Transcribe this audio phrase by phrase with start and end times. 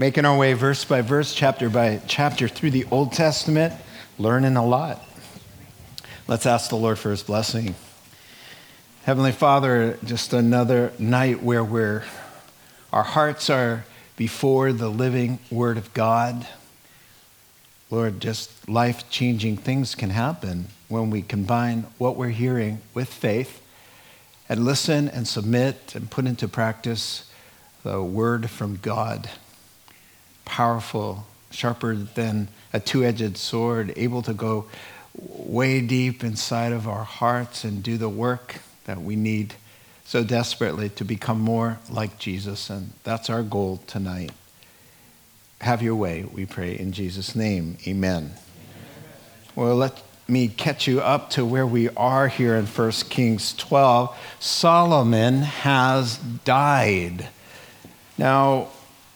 [0.00, 3.74] Making our way verse by verse, chapter by chapter through the Old Testament,
[4.16, 5.04] learning a lot.
[6.28, 7.74] Let's ask the Lord for his blessing.
[9.02, 12.04] Heavenly Father, just another night where we're,
[12.92, 16.46] our hearts are before the living Word of God.
[17.90, 23.60] Lord, just life changing things can happen when we combine what we're hearing with faith
[24.48, 27.28] and listen and submit and put into practice
[27.82, 29.28] the Word from God
[30.48, 34.66] powerful, sharper than a two edged sword, able to go
[35.14, 38.56] way deep inside of our hearts and do the work
[38.86, 39.54] that we need
[40.04, 42.70] so desperately to become more like Jesus.
[42.70, 44.30] And that's our goal tonight.
[45.60, 47.76] Have your way, we pray in Jesus' name.
[47.86, 48.32] Amen.
[49.54, 54.16] Well, let me catch you up to where we are here in 1 Kings 12.
[54.40, 57.28] Solomon has died.
[58.16, 58.68] Now,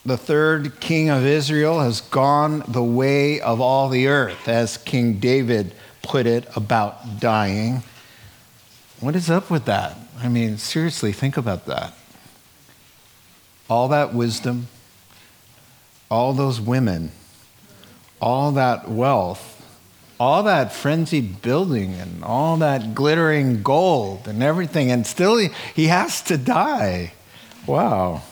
[0.05, 5.19] the third king of Israel has gone the way of all the earth, as King
[5.19, 7.83] David put it about dying.
[9.01, 9.97] What is up with that?
[10.19, 11.95] I mean, seriously, think about that.
[13.71, 14.69] All that wisdom,
[16.11, 17.13] all those women,
[18.21, 19.49] all that wealth,
[20.19, 25.87] all that frenzied building, and all that glittering gold and everything, and still he, he
[25.87, 27.13] has to die.
[27.67, 28.23] Wow.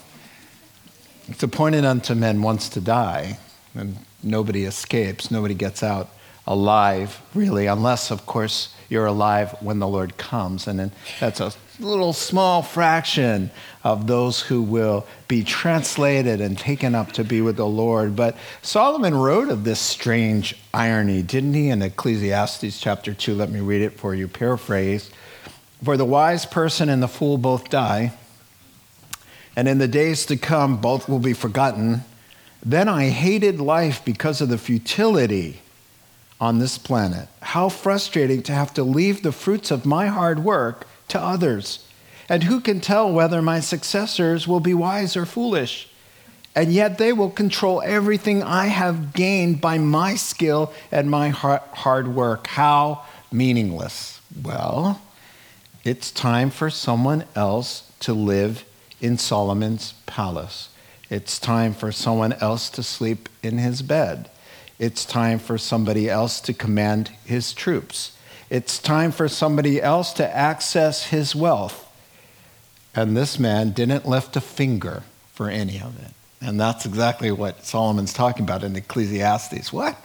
[1.31, 3.39] It's appointed unto men once to die,
[3.75, 6.11] and nobody escapes, nobody gets out
[6.47, 10.67] alive, really, unless, of course, you're alive when the Lord comes.
[10.67, 13.53] And then that's a little small fraction
[13.85, 18.17] of those who will be translated and taken up to be with the Lord.
[18.17, 23.37] But Solomon wrote of this strange irony, didn't he, in Ecclesiastes chapter 2?
[23.37, 25.11] Let me read it for you, paraphrase.
[25.85, 28.13] For the wise person and the fool both die
[29.57, 32.05] and in the days to come, both will be forgotten.
[32.65, 35.61] Then I hated life because of the futility
[36.41, 37.29] on this planet.
[37.43, 41.87] How frustrating to have to leave the fruits of my hard work to others.
[42.29, 45.89] And who can tell whether my successors will be wise or foolish?
[46.55, 52.09] And yet they will control everything I have gained by my skill and my hard
[52.09, 52.47] work.
[52.47, 54.21] How meaningless.
[54.43, 55.01] Well,
[55.85, 58.65] it's time for someone else to live
[59.01, 60.69] in Solomon's palace.
[61.09, 64.31] It's time for someone else to sleep in his bed.
[64.79, 68.17] It's time for somebody else to command his troops.
[68.49, 71.87] It's time for somebody else to access his wealth.
[72.95, 75.03] And this man didn't lift a finger
[75.33, 76.13] for any of it.
[76.41, 79.73] And that's exactly what Solomon's talking about in Ecclesiastes.
[79.73, 79.97] What?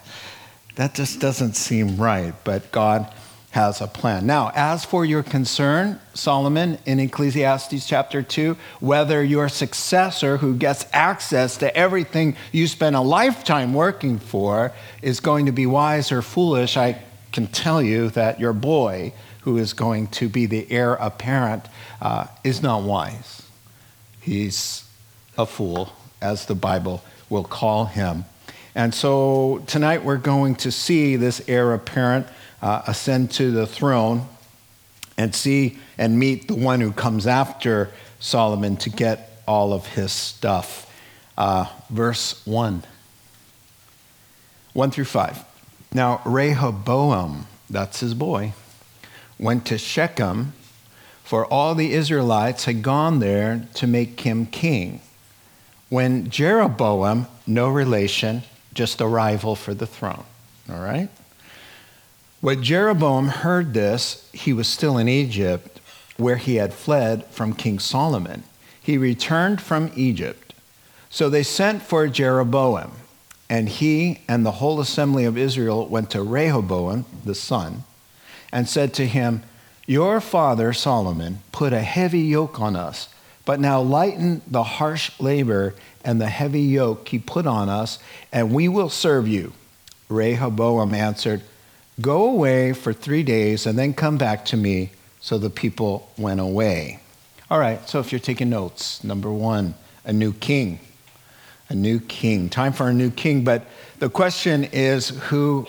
[0.76, 2.34] That just doesn't seem right.
[2.44, 3.12] But God
[3.56, 4.26] has a plan.
[4.26, 10.84] Now, as for your concern, Solomon, in Ecclesiastes chapter 2, whether your successor who gets
[10.92, 16.20] access to everything you spent a lifetime working for is going to be wise or
[16.20, 17.02] foolish, I
[17.32, 21.64] can tell you that your boy, who is going to be the heir apparent,
[22.02, 23.40] uh, is not wise.
[24.20, 24.84] He's
[25.38, 28.26] a fool, as the Bible will call him.
[28.74, 32.26] And so tonight we're going to see this heir apparent
[32.62, 34.26] uh, ascend to the throne
[35.16, 37.90] and see and meet the one who comes after
[38.20, 40.92] Solomon to get all of his stuff.
[41.36, 42.82] Uh, verse 1.
[44.72, 45.44] 1 through 5.
[45.92, 48.52] Now, Rehoboam, that's his boy,
[49.38, 50.52] went to Shechem,
[51.24, 55.00] for all the Israelites had gone there to make him king.
[55.88, 58.42] When Jeroboam, no relation,
[58.74, 60.24] just a rival for the throne,
[60.70, 61.08] all right?
[62.46, 65.80] When Jeroboam heard this, he was still in Egypt,
[66.16, 68.44] where he had fled from King Solomon.
[68.80, 70.54] He returned from Egypt.
[71.10, 72.92] So they sent for Jeroboam,
[73.50, 77.82] and he and the whole assembly of Israel went to Rehoboam, the son,
[78.52, 79.42] and said to him,
[79.84, 83.08] Your father Solomon put a heavy yoke on us,
[83.44, 85.74] but now lighten the harsh labor
[86.04, 87.98] and the heavy yoke he put on us,
[88.32, 89.52] and we will serve you.
[90.08, 91.42] Rehoboam answered,
[92.00, 94.90] Go away for three days and then come back to me.
[95.20, 97.00] So the people went away.
[97.50, 100.80] All right, so if you're taking notes, number one, a new king.
[101.68, 102.48] A new king.
[102.48, 103.44] Time for a new king.
[103.44, 103.64] But
[103.98, 105.66] the question is who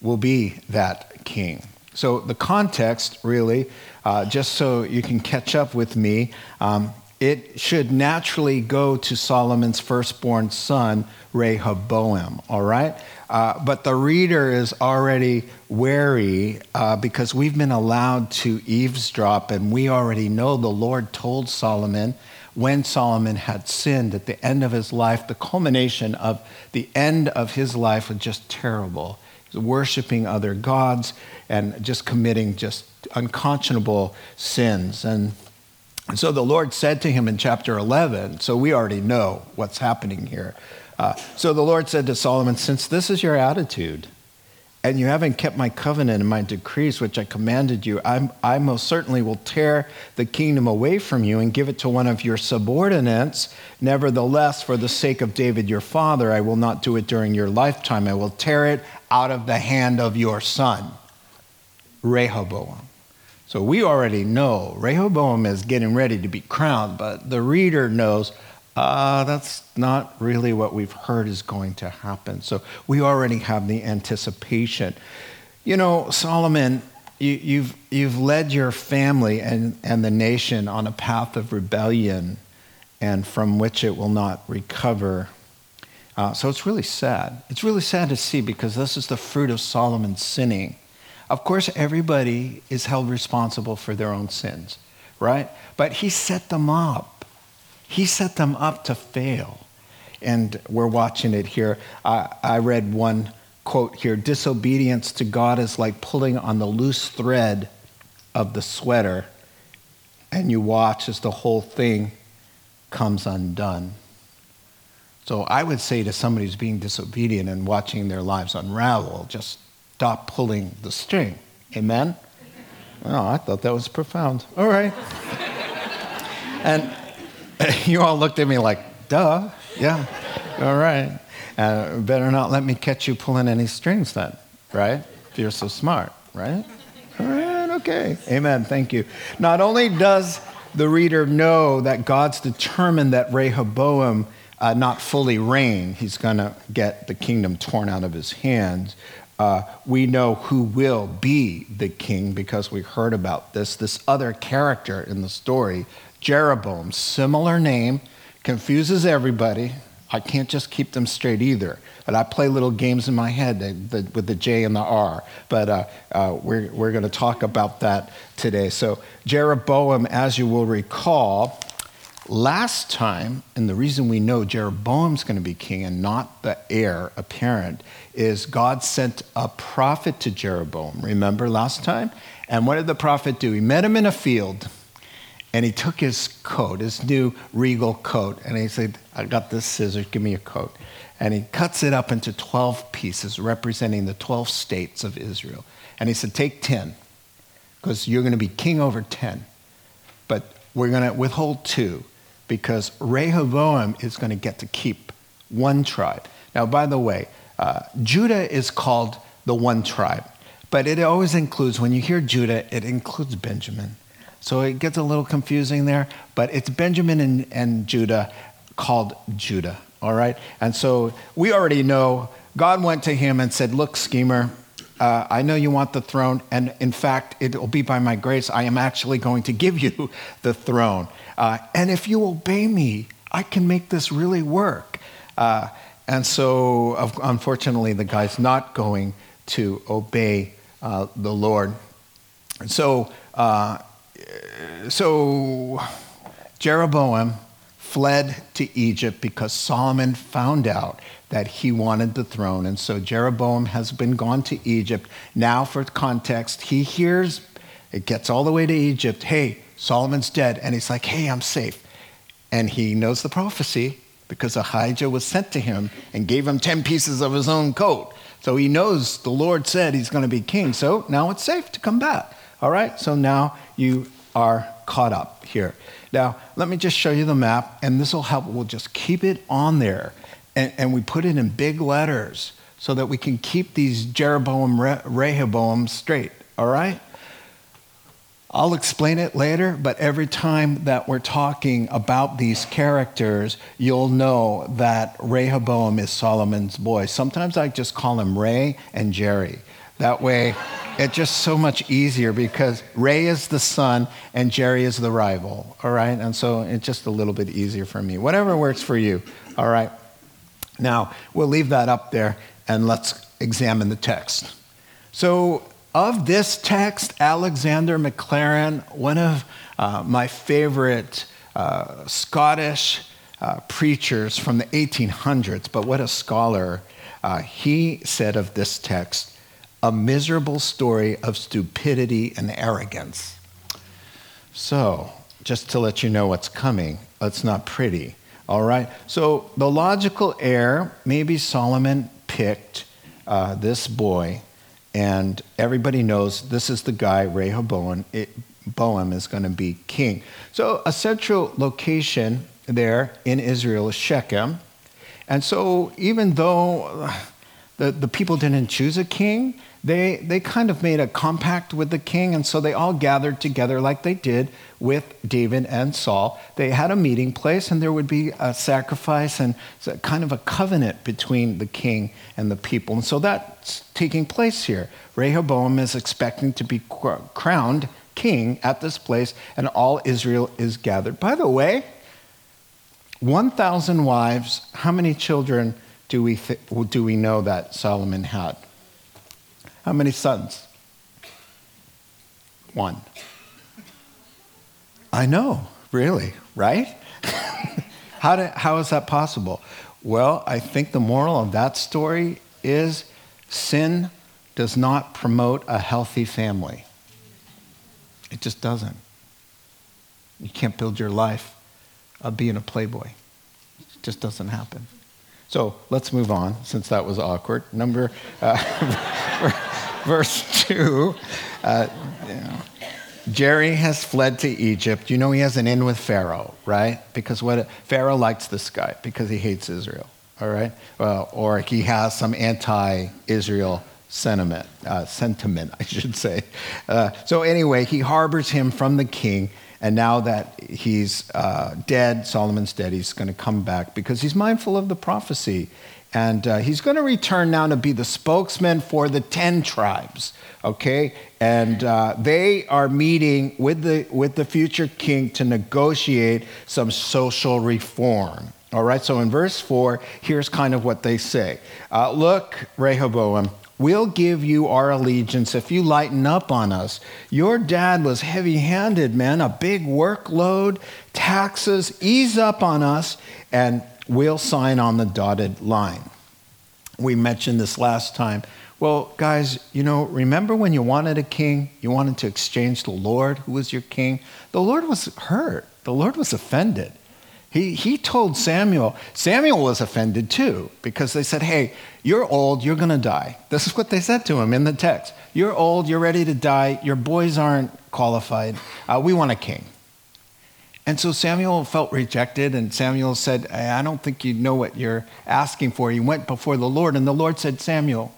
[0.00, 1.62] will be that king?
[1.94, 3.70] So the context, really,
[4.04, 9.16] uh, just so you can catch up with me, um, it should naturally go to
[9.16, 12.96] Solomon's firstborn son, Rehoboam, all right?
[13.32, 19.72] Uh, but the reader is already wary uh, because we've been allowed to eavesdrop, and
[19.72, 22.14] we already know the Lord told Solomon
[22.54, 27.30] when Solomon had sinned at the end of his life, the culmination of the end
[27.30, 29.18] of his life was just terrible.
[29.54, 31.14] Worshiping other gods
[31.48, 32.84] and just committing just
[33.14, 35.06] unconscionable sins.
[35.06, 35.32] And
[36.14, 40.26] so the Lord said to him in chapter 11, so we already know what's happening
[40.26, 40.54] here.
[41.02, 44.06] Uh, so the Lord said to Solomon, Since this is your attitude,
[44.84, 48.60] and you haven't kept my covenant and my decrees, which I commanded you, I'm, I
[48.60, 52.22] most certainly will tear the kingdom away from you and give it to one of
[52.22, 53.52] your subordinates.
[53.80, 57.50] Nevertheless, for the sake of David your father, I will not do it during your
[57.50, 58.06] lifetime.
[58.06, 60.92] I will tear it out of the hand of your son,
[62.02, 62.78] Rehoboam.
[63.48, 68.30] So we already know Rehoboam is getting ready to be crowned, but the reader knows
[68.74, 72.40] uh, that's not really what we've heard is going to happen.
[72.40, 74.94] So we already have the anticipation.
[75.64, 76.82] You know, Solomon,
[77.18, 82.38] you, you've, you've led your family and, and the nation on a path of rebellion
[83.00, 85.28] and from which it will not recover.
[86.16, 87.42] Uh, so it's really sad.
[87.50, 90.76] It's really sad to see because this is the fruit of Solomon's sinning.
[91.28, 94.78] Of course, everybody is held responsible for their own sins,
[95.18, 95.50] right?
[95.76, 97.11] But he set them up.
[97.92, 99.66] He set them up to fail.
[100.22, 101.76] And we're watching it here.
[102.02, 103.30] I, I read one
[103.64, 107.68] quote here disobedience to God is like pulling on the loose thread
[108.34, 109.26] of the sweater,
[110.32, 112.12] and you watch as the whole thing
[112.88, 113.92] comes undone.
[115.26, 119.58] So I would say to somebody who's being disobedient and watching their lives unravel, just
[119.96, 121.38] stop pulling the string.
[121.76, 122.16] Amen?
[123.04, 124.46] Oh, I thought that was profound.
[124.56, 124.92] All right.
[126.62, 126.94] and
[127.86, 130.04] you all looked at me like, duh, yeah,
[130.58, 131.18] all right.
[131.58, 134.36] Uh, better not let me catch you pulling any strings then,
[134.72, 135.02] right?
[135.30, 136.64] If you're so smart, right?
[137.18, 138.16] All right, okay.
[138.28, 139.04] Amen, thank you.
[139.38, 140.40] Not only does
[140.74, 144.26] the reader know that God's determined that Rehoboam
[144.58, 148.96] uh, not fully reign, he's going to get the kingdom torn out of his hands,
[149.38, 153.74] uh, we know who will be the king because we heard about this.
[153.76, 155.84] This other character in the story,
[156.22, 158.00] Jeroboam, similar name,
[158.44, 159.72] confuses everybody.
[160.12, 161.80] I can't just keep them straight either.
[162.06, 163.58] But I play little games in my head
[163.90, 165.24] with the J and the R.
[165.48, 168.70] But uh, uh, we're, we're going to talk about that today.
[168.70, 171.58] So, Jeroboam, as you will recall,
[172.28, 176.56] last time, and the reason we know Jeroboam's going to be king and not the
[176.70, 177.82] heir apparent
[178.14, 181.00] is God sent a prophet to Jeroboam.
[181.02, 182.12] Remember last time?
[182.48, 183.50] And what did the prophet do?
[183.50, 184.68] He met him in a field
[185.52, 189.66] and he took his coat, his new regal coat, and he said, I got this
[189.66, 190.74] scissors, give me a coat.
[191.20, 195.64] And he cuts it up into 12 pieces representing the 12 states of Israel.
[195.98, 196.94] And he said, Take 10,
[197.80, 199.44] because you're going to be king over 10.
[200.26, 200.44] But
[200.74, 202.04] we're going to withhold two,
[202.48, 205.12] because Rehoboam is going to get to keep
[205.50, 206.26] one tribe.
[206.54, 207.28] Now, by the way,
[207.58, 210.24] uh, Judah is called the one tribe,
[210.70, 213.96] but it always includes, when you hear Judah, it includes Benjamin.
[214.42, 218.32] So it gets a little confusing there, but it's Benjamin and, and Judah
[218.74, 220.36] called Judah, all right?
[220.60, 224.50] And so we already know God went to him and said, Look, schemer,
[224.98, 228.16] uh, I know you want the throne, and in fact, it will be by my
[228.16, 228.50] grace.
[228.50, 230.10] I am actually going to give you
[230.42, 231.06] the throne.
[231.38, 234.98] Uh, and if you obey me, I can make this really work.
[235.38, 235.68] Uh,
[236.08, 239.14] and so, unfortunately, the guy's not going
[239.46, 241.74] to obey uh, the Lord.
[242.66, 243.78] So, uh,
[244.88, 245.80] so
[246.58, 247.34] Jeroboam
[247.76, 252.66] fled to Egypt because Solomon found out that he wanted the throne.
[252.66, 255.08] And so Jeroboam has been gone to Egypt.
[255.34, 257.40] Now, for context, he hears,
[257.90, 260.58] it gets all the way to Egypt, hey, Solomon's dead.
[260.58, 261.84] And he's like, hey, I'm safe.
[262.50, 263.98] And he knows the prophecy
[264.28, 268.14] because Ahijah was sent to him and gave him 10 pieces of his own coat.
[268.40, 270.72] So he knows the Lord said he's going to be king.
[270.72, 272.32] So now it's safe to come back.
[272.62, 272.98] All right?
[272.98, 275.74] So now you are caught up here.
[276.12, 278.46] Now, let me just show you the map, and this will help.
[278.46, 280.12] We'll just keep it on there,
[280.54, 284.80] and, and we put it in big letters so that we can keep these Jeroboam,
[284.80, 286.32] Rehoboam straight.
[286.56, 287.00] All right?
[288.50, 294.66] I'll explain it later, but every time that we're talking about these characters, you'll know
[294.76, 297.06] that Rehoboam is Solomon's boy.
[297.06, 299.60] Sometimes I just call him Ray and Jerry.
[300.02, 300.56] That way,
[300.98, 305.76] it's just so much easier because Ray is the son and Jerry is the rival,
[305.80, 306.18] all right?
[306.18, 308.18] And so it's just a little bit easier for me.
[308.18, 309.22] Whatever works for you,
[309.56, 309.92] all right?
[310.76, 314.52] Now, we'll leave that up there and let's examine the text.
[315.12, 315.62] So,
[315.94, 319.44] of this text, Alexander Maclaren, one of
[319.78, 323.06] uh, my favorite uh, Scottish
[323.40, 326.82] uh, preachers from the 1800s, but what a scholar.
[327.22, 329.31] Uh, he said of this text,
[329.82, 333.38] a miserable story of stupidity and arrogance.
[334.52, 335.10] So,
[335.42, 338.14] just to let you know what's coming, it's not pretty.
[338.48, 338.88] All right?
[339.06, 342.84] So, the logical heir, maybe Solomon picked
[343.26, 344.42] uh, this boy,
[344.94, 348.04] and everybody knows this is the guy, Rehoboam.
[348.12, 348.28] It,
[348.64, 350.22] Boam is going to be king.
[350.52, 354.60] So, a central location there in Israel is Shechem.
[355.26, 357.10] And so, even though
[357.78, 361.90] the, the people didn't choose a king, they, they kind of made a compact with
[361.90, 364.48] the king, and so they all gathered together like they did
[364.78, 366.40] with David and Saul.
[366.54, 369.56] They had a meeting place, and there would be a sacrifice and
[370.02, 372.94] kind of a covenant between the king and the people.
[372.94, 374.88] And so that's taking place here.
[375.16, 381.18] Rehoboam is expecting to be crowned king at this place, and all Israel is gathered.
[381.18, 381.84] By the way,
[383.18, 385.74] 1,000 wives, how many children
[386.08, 386.60] do we, th-
[386.90, 388.56] do we know that Solomon had?
[389.84, 390.66] How many sons?
[392.74, 393.00] One.
[395.12, 396.96] I know, really, right?
[398.18, 399.60] how, do, how is that possible?
[400.02, 403.04] Well, I think the moral of that story is
[403.48, 404.10] sin
[404.54, 406.84] does not promote a healthy family.
[408.30, 408.96] It just doesn't.
[410.40, 411.54] You can't build your life
[412.20, 413.10] of being a playboy.
[413.80, 414.86] It just doesn't happen.
[415.52, 417.62] So let's move on, since that was awkward.
[417.74, 418.56] Number, uh,
[420.06, 421.14] verse 2.
[421.62, 421.88] Uh,
[423.30, 425.10] Jerry has fled to Egypt.
[425.10, 427.00] You know he has an in with Pharaoh, right?
[427.12, 430.08] Because what Pharaoh likes this guy because he hates Israel,
[430.40, 430.72] all right?
[430.96, 436.44] Well, or he has some anti-Israel sentiment, uh, sentiment, I should say.
[436.88, 439.50] Uh, so anyway, he harbors him from the king,
[439.82, 444.34] and now that he's uh, dead, Solomon's dead, he's going to come back because he's
[444.34, 445.68] mindful of the prophecy.
[446.14, 450.34] And uh, he's going to return now to be the spokesman for the 10 tribes,
[450.62, 451.14] okay?
[451.40, 457.60] And uh, they are meeting with the, with the future king to negotiate some social
[457.60, 458.52] reform.
[458.72, 461.58] All right, so in verse 4, here's kind of what they say
[461.90, 467.00] uh, Look, Rehoboam, We'll give you our allegiance if you lighten up on us.
[467.30, 470.78] Your dad was heavy handed, man, a big workload,
[471.12, 471.96] taxes.
[472.00, 473.16] Ease up on us,
[473.50, 476.02] and we'll sign on the dotted line.
[476.98, 478.42] We mentioned this last time.
[478.78, 481.70] Well, guys, you know, remember when you wanted a king?
[481.80, 484.20] You wanted to exchange the Lord, who was your king?
[484.50, 486.92] The Lord was hurt, the Lord was offended.
[487.52, 492.76] He, he told Samuel, Samuel was offended too, because they said, Hey, you're old, you're
[492.76, 493.36] going to die.
[493.50, 495.12] This is what they said to him in the text.
[495.34, 498.56] You're old, you're ready to die, your boys aren't qualified.
[498.88, 499.66] Uh, we want a king.
[500.86, 505.06] And so Samuel felt rejected, and Samuel said, I don't think you know what you're
[505.26, 505.90] asking for.
[505.90, 508.14] He went before the Lord, and the Lord said, Samuel,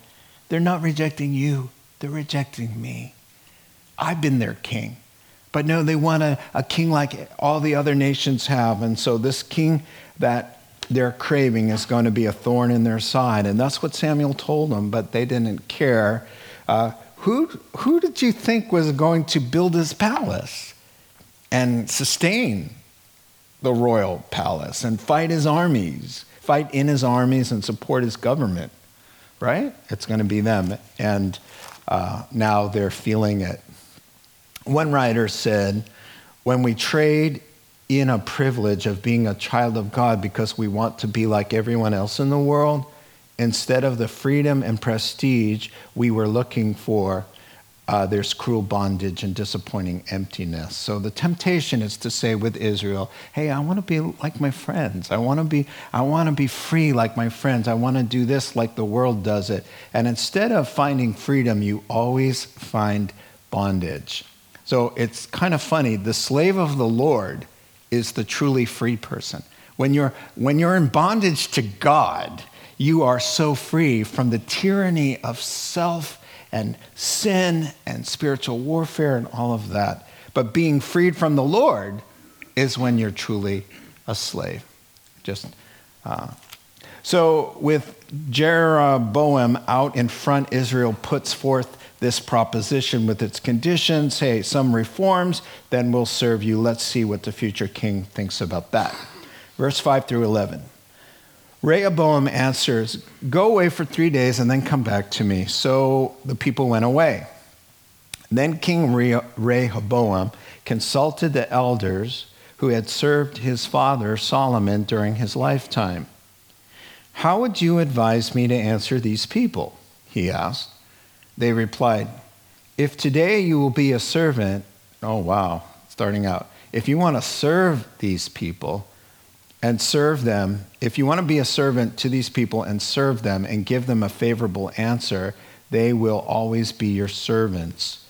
[0.49, 3.15] they're not rejecting you, they're rejecting me.
[3.99, 4.97] I've been their king.
[5.55, 8.83] But no, they want a, a king like all the other nations have.
[8.83, 9.85] And so this king
[10.19, 13.47] that they're craving is going to be a thorn in their side.
[13.47, 16.27] And that's what Samuel told them, but they didn't care.
[16.67, 17.47] Uh, who,
[17.77, 20.75] who did you think was going to build his palace
[21.53, 22.71] and sustain
[23.63, 28.73] the royal palace and fight his armies, fight in his armies and support his government?
[29.39, 29.73] Right?
[29.89, 30.77] It's going to be them.
[30.99, 31.39] And
[31.87, 33.61] uh, now they're feeling it.
[34.65, 35.85] One writer said,
[36.43, 37.43] when we trade
[37.89, 41.53] in a privilege of being a child of God because we want to be like
[41.53, 42.85] everyone else in the world,
[43.39, 47.27] instead of the freedom and prestige we were looking for,
[47.87, 50.75] uh, there's cruel bondage and disappointing emptiness.
[50.75, 54.51] So the temptation is to say with Israel, "Hey, I want to be like my
[54.51, 55.11] friends.
[55.11, 57.69] I want to be I want to be free like my friends.
[57.69, 61.61] I want to do this like the world does it." And instead of finding freedom,
[61.61, 63.13] you always find
[63.51, 64.25] bondage.
[64.65, 65.97] So it's kind of funny.
[65.97, 67.47] The slave of the Lord
[67.91, 69.43] is the truly free person.
[69.77, 72.43] When you're, when you're in bondage to God,
[72.79, 79.27] you are so free from the tyranny of self and sin and spiritual warfare and
[79.33, 80.09] all of that.
[80.33, 82.03] But being freed from the Lord
[82.57, 83.65] is when you're truly
[84.07, 84.65] a slave.
[85.23, 85.47] Just
[86.05, 86.29] uh,
[87.03, 94.21] so with Jeroboam out in front, Israel puts forth this proposition with its conditions.
[94.21, 96.61] Hey, some reforms, then we'll serve you.
[96.61, 98.95] Let's see what the future king thinks about that.
[99.57, 100.63] Verse 5 through 11.
[101.63, 102.97] Rehoboam answers,
[103.31, 105.47] Go away for three days and then come back to me.
[105.47, 107.27] So the people went away.
[108.31, 110.33] Then King Rehoboam
[110.67, 112.27] consulted the elders
[112.59, 116.07] who had served his father Solomon during his lifetime.
[117.15, 119.79] How would you advise me to answer these people?
[120.11, 120.74] He asked.
[121.37, 122.09] They replied,
[122.77, 124.65] If today you will be a servant,
[125.03, 126.49] oh wow, starting out.
[126.73, 128.87] If you want to serve these people
[129.63, 133.23] and serve them, if you want to be a servant to these people and serve
[133.23, 135.35] them and give them a favorable answer,
[135.71, 138.05] they will always be your servants.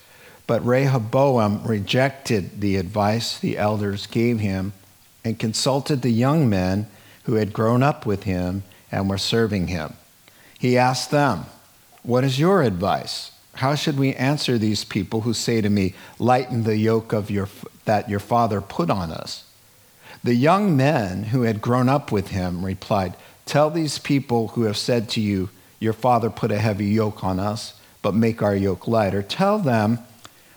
[0.46, 4.72] But Rehoboam rejected the advice the elders gave him
[5.24, 6.86] and consulted the young men
[7.24, 8.62] who had grown up with him
[8.92, 9.94] and were serving him.
[10.58, 11.46] He asked them,
[12.04, 13.32] What is your advice?
[13.54, 17.48] How should we answer these people who say to me, Lighten the yoke of your,
[17.86, 19.44] that your father put on us?
[20.22, 23.14] The young men who had grown up with him replied,
[23.46, 25.48] Tell these people who have said to you,
[25.80, 29.22] Your father put a heavy yoke on us, but make our yoke lighter.
[29.22, 29.98] Tell them,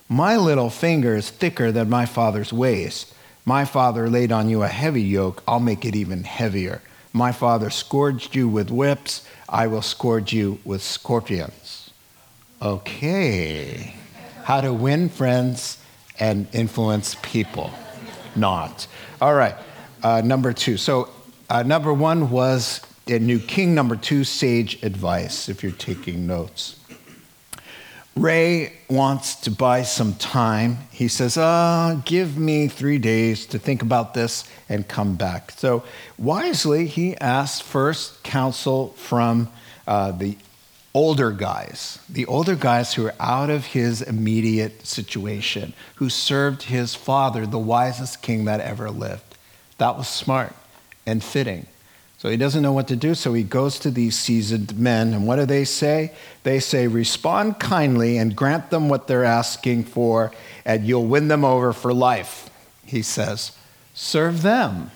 [0.10, 3.14] My little finger is thicker than my father's waist.
[3.46, 6.82] My father laid on you a heavy yoke, I'll make it even heavier.
[7.14, 11.92] My father scourged you with whips, I will scourge you with scorpions.
[12.62, 13.96] Okay.
[14.44, 15.78] How to win friends
[16.20, 17.72] and influence people.
[18.36, 18.88] Not.
[19.22, 19.56] All right.
[20.04, 20.78] Uh, number two.
[20.78, 21.10] So,
[21.50, 23.74] uh, number one was a new king.
[23.74, 26.77] Number two, sage advice, if you're taking notes.
[28.18, 30.80] Ray wants to buy some time.
[30.92, 35.52] He says, uh, Give me three days to think about this and come back.
[35.52, 35.84] So,
[36.18, 39.50] wisely, he asked first counsel from
[39.86, 40.38] uh, the
[40.94, 46.96] older guys, the older guys who are out of his immediate situation, who served his
[46.96, 49.38] father, the wisest king that ever lived.
[49.78, 50.56] That was smart
[51.06, 51.68] and fitting.
[52.28, 55.26] So he doesn't know what to do, so he goes to these seasoned men, and
[55.26, 56.12] what do they say?
[56.44, 60.34] They say, Respond kindly and grant them what they're asking for,
[60.66, 62.50] and you'll win them over for life.
[62.86, 63.54] He says,
[63.94, 64.92] Serve them.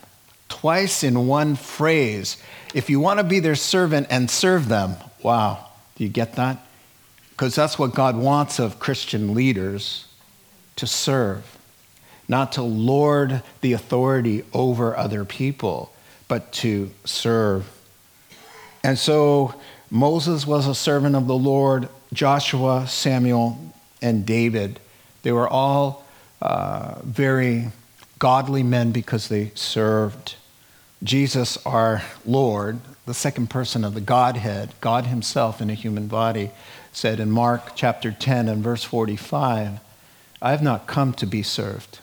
[0.49, 2.35] Twice in one phrase.
[2.73, 6.57] If you want to be their servant and serve them, wow, do you get that?
[7.29, 10.05] Because that's what God wants of Christian leaders
[10.75, 11.57] to serve,
[12.27, 15.93] not to lord the authority over other people,
[16.31, 17.69] but to serve.
[18.85, 19.53] And so
[19.89, 23.59] Moses was a servant of the Lord, Joshua, Samuel,
[24.01, 24.79] and David.
[25.23, 26.05] They were all
[26.41, 27.73] uh, very
[28.17, 30.35] godly men because they served.
[31.03, 36.51] Jesus, our Lord, the second person of the Godhead, God Himself in a human body,
[36.93, 39.81] said in Mark chapter 10 and verse 45,
[40.41, 41.99] I have not come to be served.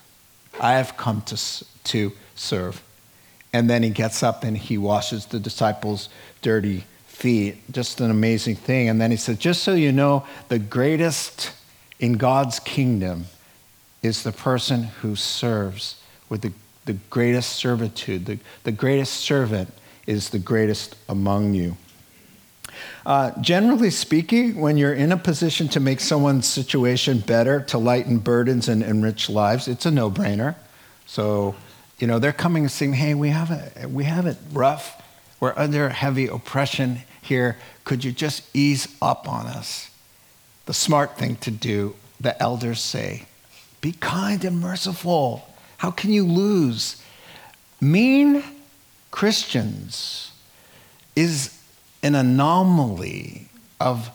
[0.61, 2.83] I have come to, to serve.
[3.53, 6.09] And then he gets up and he washes the disciples'
[6.43, 7.57] dirty feet.
[7.73, 8.89] Just an amazing thing.
[8.89, 11.53] And then he said, Just so you know, the greatest
[11.99, 13.27] in God's kingdom
[14.03, 16.53] is the person who serves with the,
[16.85, 18.27] the greatest servitude.
[18.27, 19.73] The, the greatest servant
[20.07, 21.77] is the greatest among you.
[23.05, 28.19] Uh, generally speaking, when you're in a position to make someone's situation better, to lighten
[28.19, 30.55] burdens and enrich lives, it's a no brainer.
[31.07, 31.57] So,
[31.99, 35.03] you know, they're coming and saying, hey, we have, it, we have it rough.
[35.41, 37.57] We're under heavy oppression here.
[37.85, 39.91] Could you just ease up on us?
[40.67, 43.27] The smart thing to do, the elders say,
[43.81, 45.49] be kind and merciful.
[45.79, 47.03] How can you lose?
[47.81, 48.43] Mean
[49.11, 50.33] Christians
[51.17, 51.61] is
[52.03, 53.49] an anomaly
[53.81, 54.11] of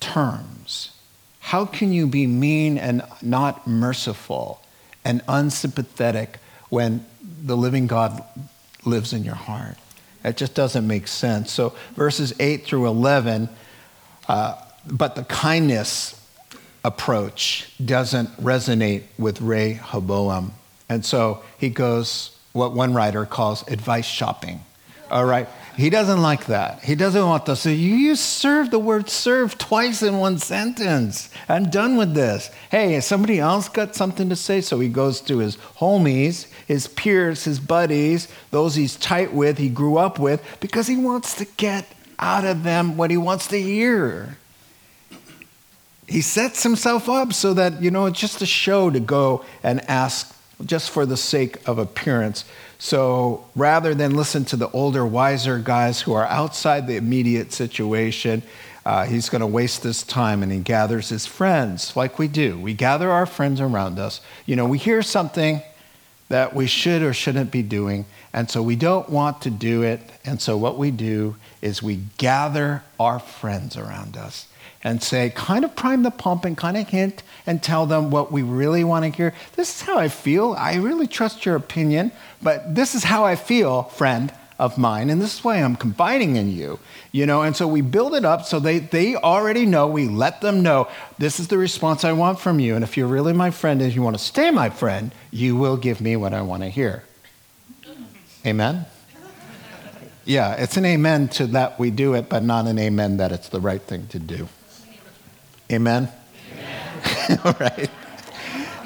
[0.00, 0.92] terms.
[1.40, 4.62] How can you be mean and not merciful
[5.04, 6.38] and unsympathetic
[6.68, 7.04] when
[7.42, 8.22] the living God
[8.84, 9.76] lives in your heart?
[10.24, 11.50] It just doesn't make sense.
[11.50, 13.48] So, verses 8 through 11,
[14.28, 16.20] uh, but the kindness
[16.84, 20.52] approach doesn't resonate with Rehoboam.
[20.88, 24.60] And so he goes what one writer calls advice shopping.
[25.10, 25.48] All right?
[25.76, 26.82] He doesn't like that.
[26.84, 31.30] He doesn't want to say, you serve, the word serve twice in one sentence.
[31.48, 32.50] I'm done with this.
[32.70, 34.60] Hey, somebody else got something to say?
[34.60, 39.68] So he goes to his homies, his peers, his buddies, those he's tight with, he
[39.68, 41.84] grew up with, because he wants to get
[42.16, 44.36] out of them what he wants to hear.
[46.06, 49.80] He sets himself up so that, you know, it's just a show to go and
[49.90, 50.32] ask
[50.64, 52.44] just for the sake of appearance.
[52.78, 58.44] So rather than listen to the older, wiser guys who are outside the immediate situation,
[58.86, 62.56] uh, he's going to waste his time and he gathers his friends like we do.
[62.60, 64.20] We gather our friends around us.
[64.46, 65.62] You know, we hear something,
[66.30, 68.06] that we should or shouldn't be doing.
[68.32, 70.00] And so we don't want to do it.
[70.24, 74.46] And so what we do is we gather our friends around us
[74.82, 78.32] and say, kind of prime the pump and kind of hint and tell them what
[78.32, 79.34] we really want to hear.
[79.56, 80.54] This is how I feel.
[80.56, 85.20] I really trust your opinion, but this is how I feel, friend of mine, and
[85.20, 86.78] this is why I'm confiding in you.
[87.12, 90.42] You know, and so we build it up so they, they already know, we let
[90.42, 90.86] them know
[91.18, 92.76] this is the response I want from you.
[92.76, 95.76] And if you're really my friend and you want to stay my friend, you will
[95.76, 97.02] give me what I want to hear.
[98.46, 98.86] Amen?
[100.24, 103.48] Yeah, it's an amen to that we do it, but not an amen that it's
[103.48, 104.48] the right thing to do.
[105.72, 106.08] Amen?
[106.52, 107.40] amen.
[107.44, 107.90] All right.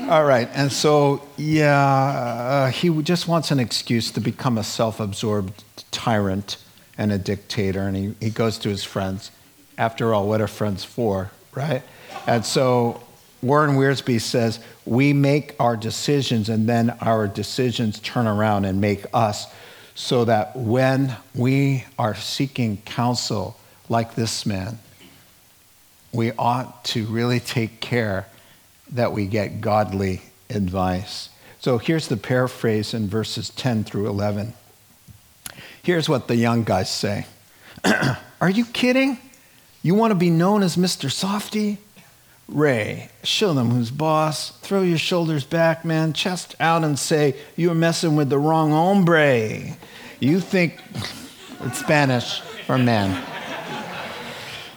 [0.09, 0.51] All right.
[0.53, 6.59] And so, yeah, uh, he just wants an excuse to become a self absorbed tyrant
[6.99, 7.81] and a dictator.
[7.81, 9.31] And he, he goes to his friends.
[9.79, 11.83] After all, what are friends for, right?
[12.27, 13.03] And so
[13.41, 19.07] Warren Wiersbe says, we make our decisions and then our decisions turn around and make
[19.15, 19.47] us
[19.95, 23.57] so that when we are seeking counsel
[23.89, 24.79] like this man,
[26.13, 28.27] we ought to really take care
[28.95, 31.29] that we get godly advice.
[31.61, 34.55] So here's the paraphrase in verses 10 through 11.
[35.83, 37.27] Here's what the young guys say
[38.41, 39.19] Are you kidding?
[39.83, 41.11] You want to be known as Mr.
[41.11, 41.79] Softy?
[42.47, 44.51] Ray, show them who's boss.
[44.59, 49.77] Throw your shoulders back, man, chest out, and say, You're messing with the wrong hombre.
[50.21, 50.81] You think
[51.61, 53.23] it's Spanish for man.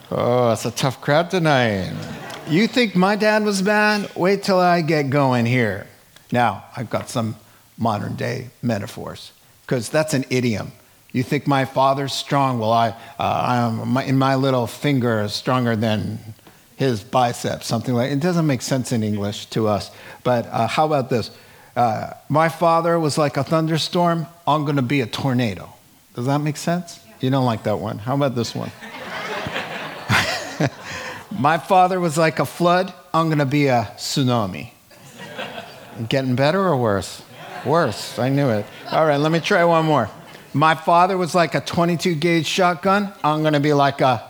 [0.09, 2.16] Oh, it's a tough crowd tonight.
[2.49, 4.09] You think my dad was bad?
[4.15, 5.85] Wait till I get going here.
[6.31, 7.35] Now, I've got some
[7.77, 9.33] modern day metaphors
[9.65, 10.71] because that's an idiom.
[11.11, 12.57] You think my father's strong?
[12.59, 16.19] Well, I, uh, I'm, in my little finger is stronger than
[16.77, 19.91] his biceps, something like it doesn't make sense in English to us.
[20.23, 21.31] But uh, how about this?
[21.75, 24.25] Uh, my father was like a thunderstorm.
[24.47, 25.73] I'm going to be a tornado.
[26.15, 27.01] Does that make sense?
[27.05, 27.13] Yeah.
[27.19, 27.97] You don't like that one.
[27.97, 28.71] How about this one?
[31.39, 32.91] My father was like a flood.
[33.13, 34.71] I'm going to be a tsunami.
[36.09, 37.21] Getting better or worse?
[37.63, 38.17] Worse.
[38.17, 38.65] I knew it.
[38.91, 40.09] All right, let me try one more.
[40.53, 43.13] My father was like a 22 gauge shotgun.
[43.23, 44.23] I'm going to be like a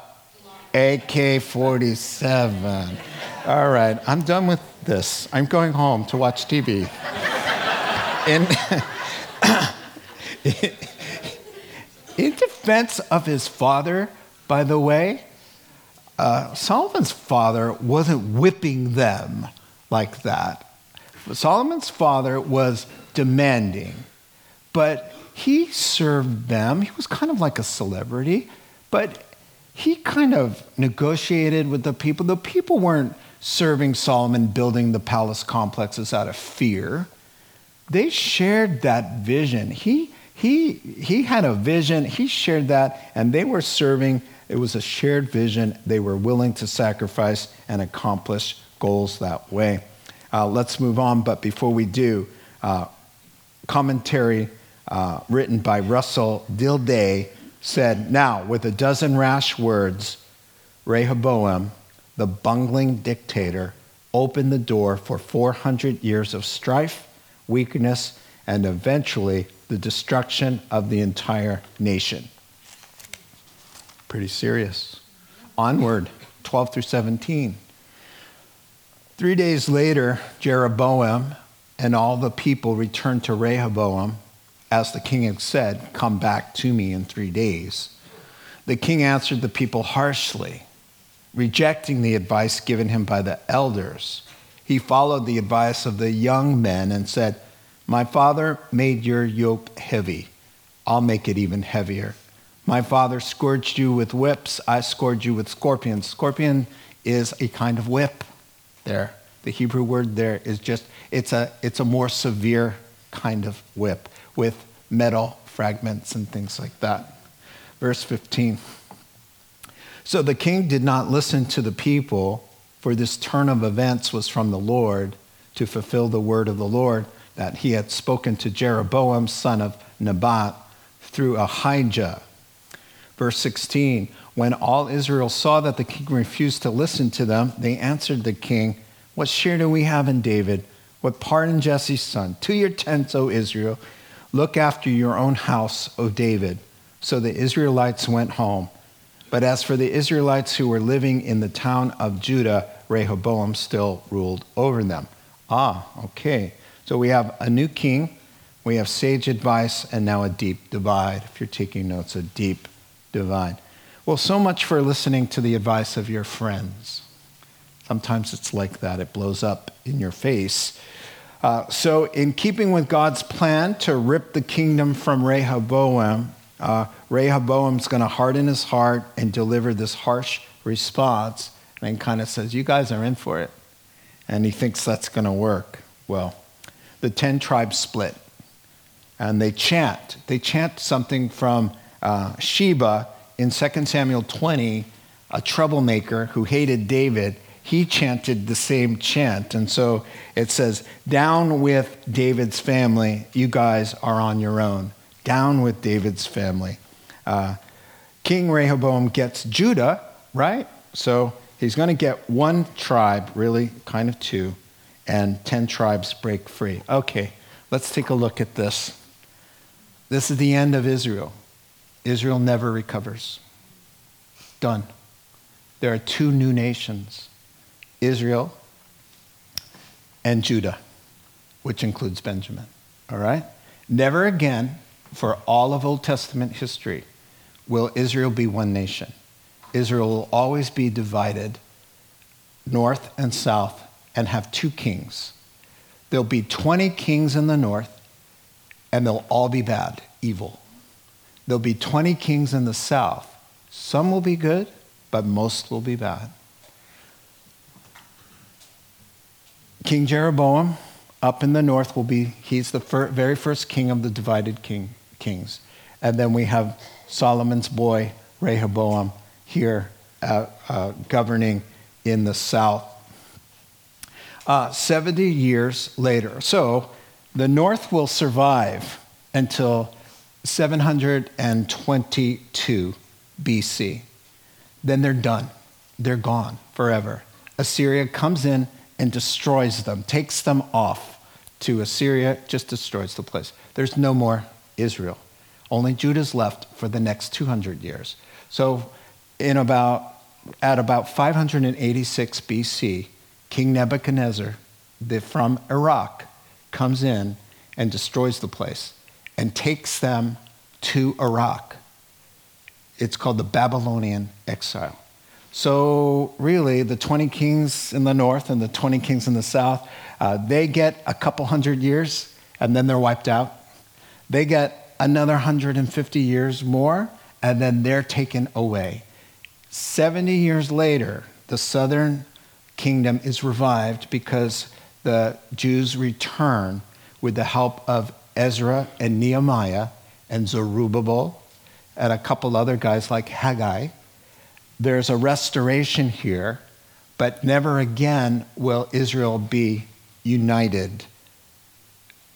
[0.73, 2.97] AK 47.
[3.45, 5.29] All right, I'm done with this.
[5.31, 6.89] I'm going home to watch TV.
[8.27, 8.45] In,
[12.17, 14.09] in defense of his father,
[14.49, 15.23] by the way,
[16.17, 19.47] uh, Solomon's father wasn't whipping them
[19.89, 20.65] like that.
[21.33, 23.93] Solomon's father was demanding,
[24.73, 26.81] but he served them.
[26.81, 28.49] He was kind of like a celebrity,
[28.89, 29.23] but
[29.73, 32.25] he kind of negotiated with the people.
[32.25, 37.07] The people weren't serving Solomon building the palace complexes out of fear.
[37.89, 39.69] They shared that vision.
[39.69, 44.75] He, he, he had a vision, he shared that, and they were serving it was
[44.75, 45.77] a shared vision.
[45.85, 49.83] They were willing to sacrifice and accomplish goals that way.
[50.31, 52.27] Uh, let's move on, but before we do,
[52.61, 52.85] uh,
[53.67, 54.49] commentary
[54.87, 57.29] uh, written by Russell Dilday
[57.61, 60.17] said, Now, with a dozen rash words,
[60.85, 61.71] Rehoboam,
[62.15, 63.73] the bungling dictator,
[64.13, 67.07] opened the door for 400 years of strife,
[67.47, 72.29] weakness, and eventually the destruction of the entire nation.
[74.07, 75.01] Pretty serious.
[75.57, 76.09] Onward,
[76.43, 77.55] 12 through 17.
[79.17, 81.35] Three days later, Jeroboam
[81.79, 84.17] and all the people returned to Rehoboam,
[84.71, 87.89] as the king had said, Come back to me in three days.
[88.65, 90.63] The king answered the people harshly,
[91.33, 94.23] rejecting the advice given him by the elders.
[94.63, 97.39] He followed the advice of the young men and said,
[97.85, 100.27] My father made your yoke heavy.
[100.85, 102.15] I'll make it even heavier.
[102.67, 106.05] My father scourged you with whips, I scourged you with scorpions.
[106.05, 106.67] Scorpion
[107.05, 108.25] is a kind of whip
[108.83, 109.15] there.
[109.43, 112.75] The Hebrew word there is just, it's a, it's a more severe
[113.09, 117.17] kind of whip with metal fragments and things like that.
[117.79, 118.57] Verse 15.
[120.03, 122.49] So the king did not listen to the people,
[122.81, 125.15] for this turn of events was from the Lord
[125.55, 127.05] to fulfill the word of the Lord
[127.37, 130.53] that he had spoken to Jeroboam, son of Nebat,
[130.99, 132.23] through Ahijah
[133.17, 137.77] Verse 16 When all Israel saw that the king refused to listen to them, they
[137.77, 138.77] answered the king,
[139.15, 140.63] What share do we have in David?
[141.01, 142.37] What part in Jesse's son?
[142.41, 143.77] To your tents, O Israel.
[144.33, 146.59] Look after your own house, O David.
[147.01, 148.69] So the Israelites went home.
[149.29, 154.03] But as for the Israelites who were living in the town of Judah, Rehoboam still
[154.09, 155.07] ruled over them.
[155.49, 156.53] Ah, okay.
[156.85, 158.17] So we have a new king
[158.63, 161.23] We have sage advice and now a deep divide.
[161.23, 162.67] If you're taking notes, a deep
[163.17, 163.57] divide.
[164.05, 167.01] Well, so much for listening to the advice of your friends.
[167.85, 170.79] Sometimes it's like that, it blows up in your face.
[171.41, 177.87] Uh, so, in keeping with God's plan to rip the kingdom from Rehoboam, uh, Rehoboam's
[177.87, 181.51] going to harden his heart and deliver this harsh response,
[181.81, 183.51] and kind of says, You guys are in for it.
[184.27, 185.79] And he thinks that's going to work.
[186.07, 186.35] Well,
[187.01, 188.15] the 10 tribes split,
[189.19, 190.17] and they chant.
[190.27, 193.07] They chant something from uh, Sheba
[193.37, 194.85] in 2 Samuel 20,
[195.31, 199.53] a troublemaker who hated David he chanted the same chant.
[199.53, 200.05] And so
[200.37, 204.93] it says, Down with David's family, you guys are on your own.
[205.25, 206.77] Down with David's family.
[207.25, 207.57] Uh,
[208.23, 210.01] King Rehoboam gets Judah,
[210.33, 210.65] right?
[210.93, 214.55] So he's going to get one tribe, really, kind of two,
[215.05, 216.81] and 10 tribes break free.
[216.87, 217.33] Okay,
[217.69, 218.97] let's take a look at this.
[220.07, 221.33] This is the end of Israel.
[222.07, 223.41] Israel never recovers.
[224.61, 224.83] Done.
[225.81, 227.27] There are two new nations
[227.99, 228.55] Israel,
[230.23, 230.77] and Judah,
[231.63, 232.65] which includes Benjamin.
[233.09, 233.43] All right?
[233.89, 234.77] Never again,
[235.13, 237.03] for all of Old Testament history,
[237.67, 239.11] will Israel be one nation.
[239.73, 241.57] Israel will always be divided
[242.65, 243.83] north and south
[244.15, 245.33] and have two kings.
[246.09, 247.99] There'll be 20 kings in the north,
[248.91, 250.61] and they'll all be bad, evil.
[251.47, 253.33] There'll be 20 kings in the south.
[253.69, 254.67] Some will be good,
[255.11, 256.29] but most will be bad.
[259.85, 260.75] King Jeroboam
[261.21, 264.61] up in the north will be, he's the fir- very first king of the divided
[264.61, 265.61] king, kings.
[266.01, 269.13] And then we have Solomon's boy, Rehoboam,
[269.45, 269.89] here
[270.21, 271.63] uh, uh, governing
[272.03, 272.83] in the south.
[274.45, 276.41] Uh, 70 years later.
[276.41, 276.91] So
[277.35, 278.99] the north will survive
[279.33, 279.93] until
[280.47, 282.95] 722
[283.41, 284.01] BC.
[284.83, 285.49] Then they're done.
[285.99, 287.23] They're gone forever.
[287.57, 288.67] Assyria comes in
[288.99, 291.15] and destroys them, takes them off
[291.59, 293.51] to Assyria, just destroys the place.
[293.73, 294.45] There's no more
[294.77, 295.17] Israel.
[295.69, 298.15] Only Judah's left for the next 200 years.
[298.49, 298.89] So,
[299.39, 300.13] in about,
[300.61, 303.07] at about 586 BC,
[303.49, 304.55] King Nebuchadnezzar
[305.01, 306.25] the, from Iraq
[306.71, 307.37] comes in
[307.75, 308.93] and destroys the place
[309.37, 310.37] and takes them
[310.81, 311.75] to Iraq.
[312.97, 314.97] It's called the Babylonian exile.
[315.51, 319.87] So, really, the 20 kings in the north and the 20 kings in the south,
[320.19, 323.53] uh, they get a couple hundred years and then they're wiped out.
[324.29, 327.09] They get another 150 years more
[327.41, 329.03] and then they're taken away.
[329.69, 332.25] 70 years later, the southern
[332.75, 334.71] kingdom is revived because
[335.03, 336.81] the Jews return
[337.21, 339.89] with the help of Ezra and Nehemiah
[340.29, 341.41] and Zerubbabel
[341.95, 343.87] and a couple other guys like Haggai
[344.79, 346.59] there's a restoration here,
[347.17, 349.85] but never again will Israel be
[350.23, 351.05] united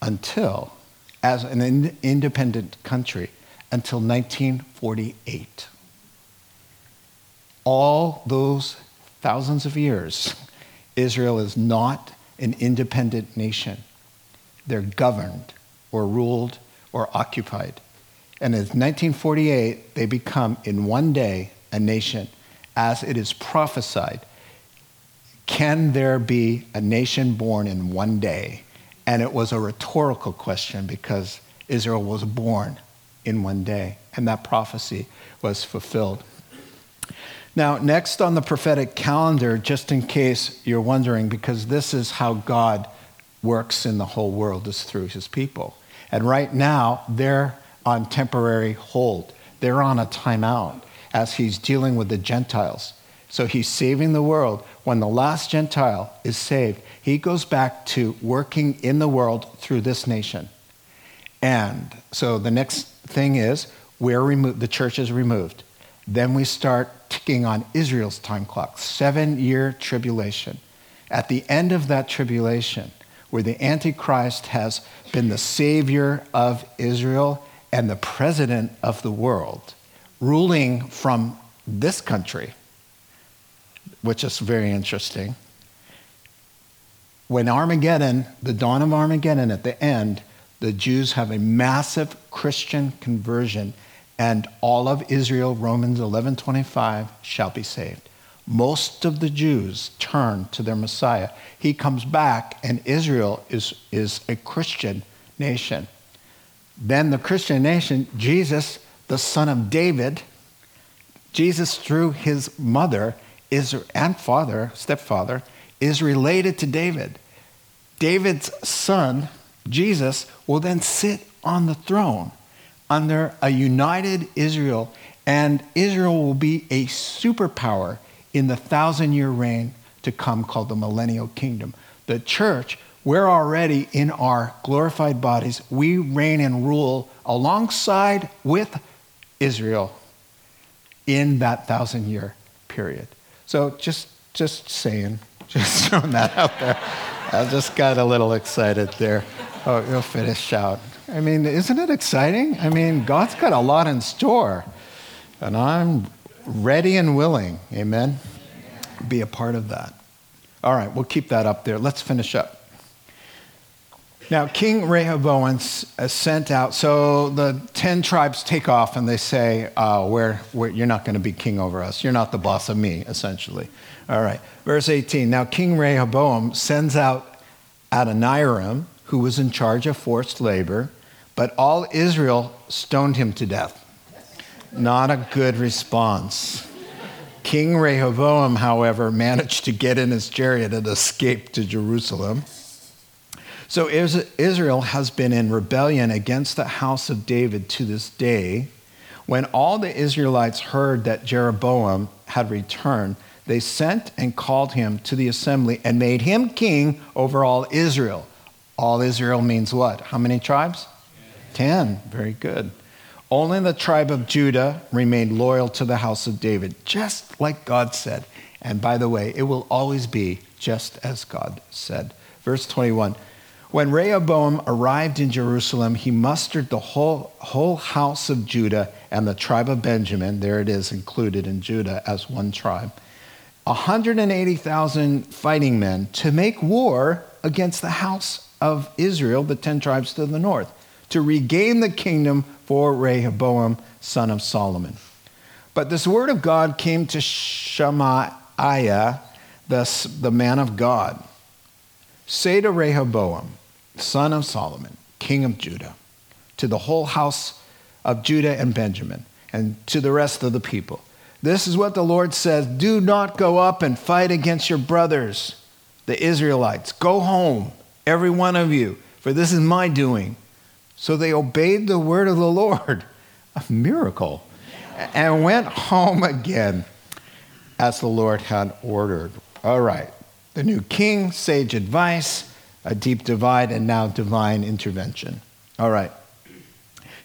[0.02, 0.74] until,
[1.22, 3.30] as an in- independent country,
[3.72, 5.68] until 1948.
[7.64, 8.76] All those
[9.22, 10.34] thousands of years,
[10.96, 13.84] Israel is not an independent nation.
[14.66, 15.54] They're governed
[15.92, 16.60] or ruled
[16.92, 17.82] or occupied.
[18.40, 22.28] And in 1948, they become, in one day, a nation
[22.76, 24.22] as it is prophesied.
[25.46, 28.64] Can there be a nation born in one day?
[29.06, 32.80] And it was a rhetorical question because Israel was born
[33.26, 35.08] in one day, and that prophecy
[35.42, 36.24] was fulfilled.
[37.56, 42.36] Now, next on the prophetic calendar, just in case you're wondering, because this is how
[42.36, 42.88] God
[43.44, 45.76] works in the whole world, is through his people.
[46.12, 50.82] And right now, they're on temporary hold, they're on a timeout
[51.14, 52.94] as he's dealing with the Gentiles.
[53.30, 54.62] So he's saving the world.
[54.84, 59.82] When the last Gentile is saved, he goes back to working in the world through
[59.82, 60.50] this nation.
[61.42, 63.68] And so the next thing is
[64.00, 65.64] we're removed, the church is removed.
[66.08, 70.58] Then we start ticking on Israel's time clock, seven year tribulation.
[71.10, 72.92] At the end of that tribulation,
[73.32, 79.74] where the Antichrist has been the savior of Israel and the president of the world,
[80.20, 82.54] ruling from this country,
[84.02, 85.36] which is very interesting.
[87.28, 90.22] When Armageddon, the dawn of Armageddon at the end,
[90.60, 93.74] the Jews have a massive Christian conversion,
[94.20, 98.10] and all of Israel, Romans 11:25, shall be saved.
[98.48, 101.30] Most of the Jews turn to their Messiah.
[101.58, 105.04] He comes back, and Israel is, is a Christian
[105.40, 105.88] nation.
[106.78, 110.22] then the Christian nation, Jesus, the son of David,
[111.34, 113.16] Jesus, through his mother
[113.50, 115.44] is, and father, stepfather,
[115.80, 117.20] is related to David.
[118.00, 119.30] David's son,
[119.70, 122.32] Jesus, will then sit on the throne
[122.90, 124.94] under a united Israel,
[125.26, 128.00] and Israel will be a superpower
[128.34, 131.74] in the thousand year reign to come called the millennial kingdom.
[132.08, 135.62] The church, we're already in our glorified bodies.
[135.70, 138.80] We reign and rule alongside with
[139.40, 139.96] Israel
[141.08, 142.36] in that thousand year
[142.68, 143.08] period.
[143.46, 146.80] So just, just saying, just throwing that out there.
[147.32, 149.24] I just got a little excited there.
[149.66, 150.80] Oh, you'll finish out.
[151.08, 152.58] I mean, isn't it exciting?
[152.60, 154.64] I mean, God's got a lot in store,
[155.40, 156.08] and I'm
[156.46, 158.20] ready and willing, amen,
[159.08, 159.94] be a part of that.
[160.64, 161.80] All right, we'll keep that up there.
[161.80, 162.62] Let's finish up.
[164.30, 165.58] Now, King Rehoboam uh,
[166.08, 170.88] sent out, so the 10 tribes take off and they say, uh, we're, we're, You're
[170.88, 172.02] not going to be king over us.
[172.02, 173.68] You're not the boss of me, essentially.
[174.08, 175.30] All right, verse 18.
[175.30, 177.42] Now, King Rehoboam sends out
[177.92, 180.92] Adoniram, who was in charge of forced labor,
[181.36, 183.81] but all Israel stoned him to death.
[184.74, 186.68] Not a good response.
[187.44, 192.44] King Rehoboam, however, managed to get in his chariot and escape to Jerusalem.
[193.68, 198.68] So Israel has been in rebellion against the house of David to this day.
[199.26, 203.16] When all the Israelites heard that Jeroboam had returned,
[203.48, 208.28] they sent and called him to the assembly and made him king over all Israel.
[208.78, 210.02] All Israel means what?
[210.02, 210.88] How many tribes?
[211.54, 212.02] Ten.
[212.10, 212.72] Very good.
[213.32, 217.96] Only the tribe of Judah remained loyal to the house of David, just like God
[217.96, 218.26] said.
[218.62, 222.14] And by the way, it will always be just as God said.
[222.44, 223.16] Verse 21
[223.72, 229.34] when Rehoboam arrived in Jerusalem, he mustered the whole, whole house of Judah and the
[229.34, 230.42] tribe of Benjamin.
[230.42, 232.92] There it is, included in Judah as one tribe.
[233.64, 240.26] 180,000 fighting men to make war against the house of Israel, the 10 tribes to
[240.26, 240.70] the north,
[241.08, 244.96] to regain the kingdom for Rehoboam, son of Solomon.
[245.74, 248.40] But this word of God came to Shemaiah,
[249.68, 251.22] the, the man of God.
[252.28, 253.58] Say to Rehoboam,
[253.98, 255.96] son of Solomon, king of Judah,
[256.56, 257.62] to the whole house
[258.06, 261.02] of Judah and Benjamin, and to the rest of the people.
[261.44, 265.62] This is what the Lord says Do not go up and fight against your brothers,
[266.06, 266.94] the Israelites.
[266.94, 267.74] Go home,
[268.08, 270.38] every one of you, for this is my doing.
[271.02, 273.06] So they obeyed the word of the Lord,
[273.56, 274.44] a miracle,
[275.16, 276.86] and went home again
[277.80, 279.32] as the Lord had ordered.
[279.64, 280.14] All right,
[280.54, 282.54] the new king, sage advice
[282.86, 285.42] a deep divide, and now divine intervention.
[285.80, 286.12] All right.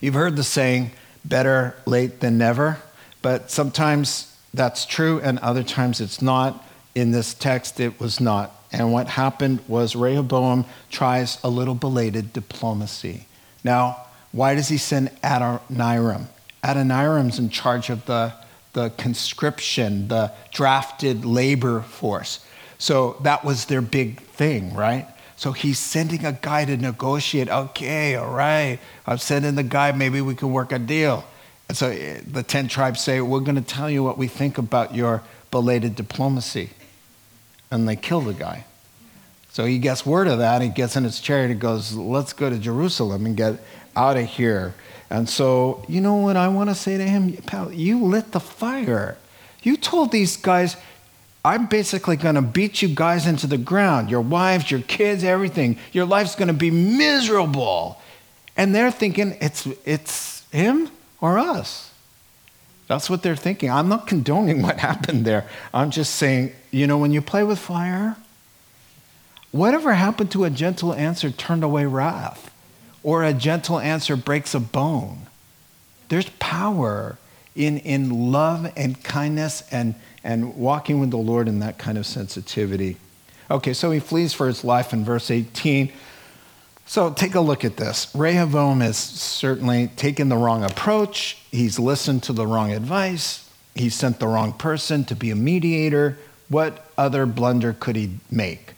[0.01, 2.79] You've heard the saying, better late than never,
[3.21, 6.65] but sometimes that's true and other times it's not.
[6.95, 8.55] In this text, it was not.
[8.73, 13.27] And what happened was Rehoboam tries a little belated diplomacy.
[13.67, 16.29] Now, why does he send Adoniram?
[16.63, 18.33] Adoniram's in charge of the,
[18.75, 22.47] the conscription, the drafted labor force.
[22.79, 25.09] So that was their big thing, right?
[25.35, 27.49] So he's sending a guy to negotiate.
[27.49, 28.79] Okay, all right.
[29.05, 29.91] I'm sending the guy.
[29.91, 31.25] Maybe we can work a deal.
[31.69, 34.59] And so eh, the 10 tribes say, We're going to tell you what we think
[34.59, 36.71] about your belated diplomacy.
[37.73, 38.65] And they kill the guy.
[39.57, 40.61] So he gets word of that.
[40.61, 43.59] He gets in his chariot and goes, Let's go to Jerusalem and get
[43.97, 44.75] out of here.
[45.09, 47.33] And so, you know what I want to say to him?
[47.39, 49.17] Pal, you lit the fire.
[49.63, 50.77] You told these guys,
[51.43, 55.79] I'm basically going to beat you guys into the ground your wives, your kids, everything.
[55.91, 57.99] Your life's going to be miserable.
[58.59, 61.91] And they're thinking it's, it's him or us.
[62.89, 63.71] That's what they're thinking.
[63.71, 65.49] I'm not condoning what happened there.
[65.73, 68.19] I'm just saying, you know, when you play with fire,
[69.53, 72.51] whatever happened to a gentle answer turned away wrath,
[73.03, 75.27] or a gentle answer breaks a bone.
[76.09, 77.19] There's power
[77.55, 79.95] in, in love and kindness and
[80.27, 82.97] and walking with the Lord in that kind of sensitivity.
[83.49, 85.93] Okay, so he flees for his life in verse 18.
[86.85, 88.13] So take a look at this.
[88.13, 91.39] Rehoboam has certainly taken the wrong approach.
[91.53, 93.49] He's listened to the wrong advice.
[93.77, 96.19] He sent the wrong person to be a mediator.
[96.49, 98.73] What other blunder could he make?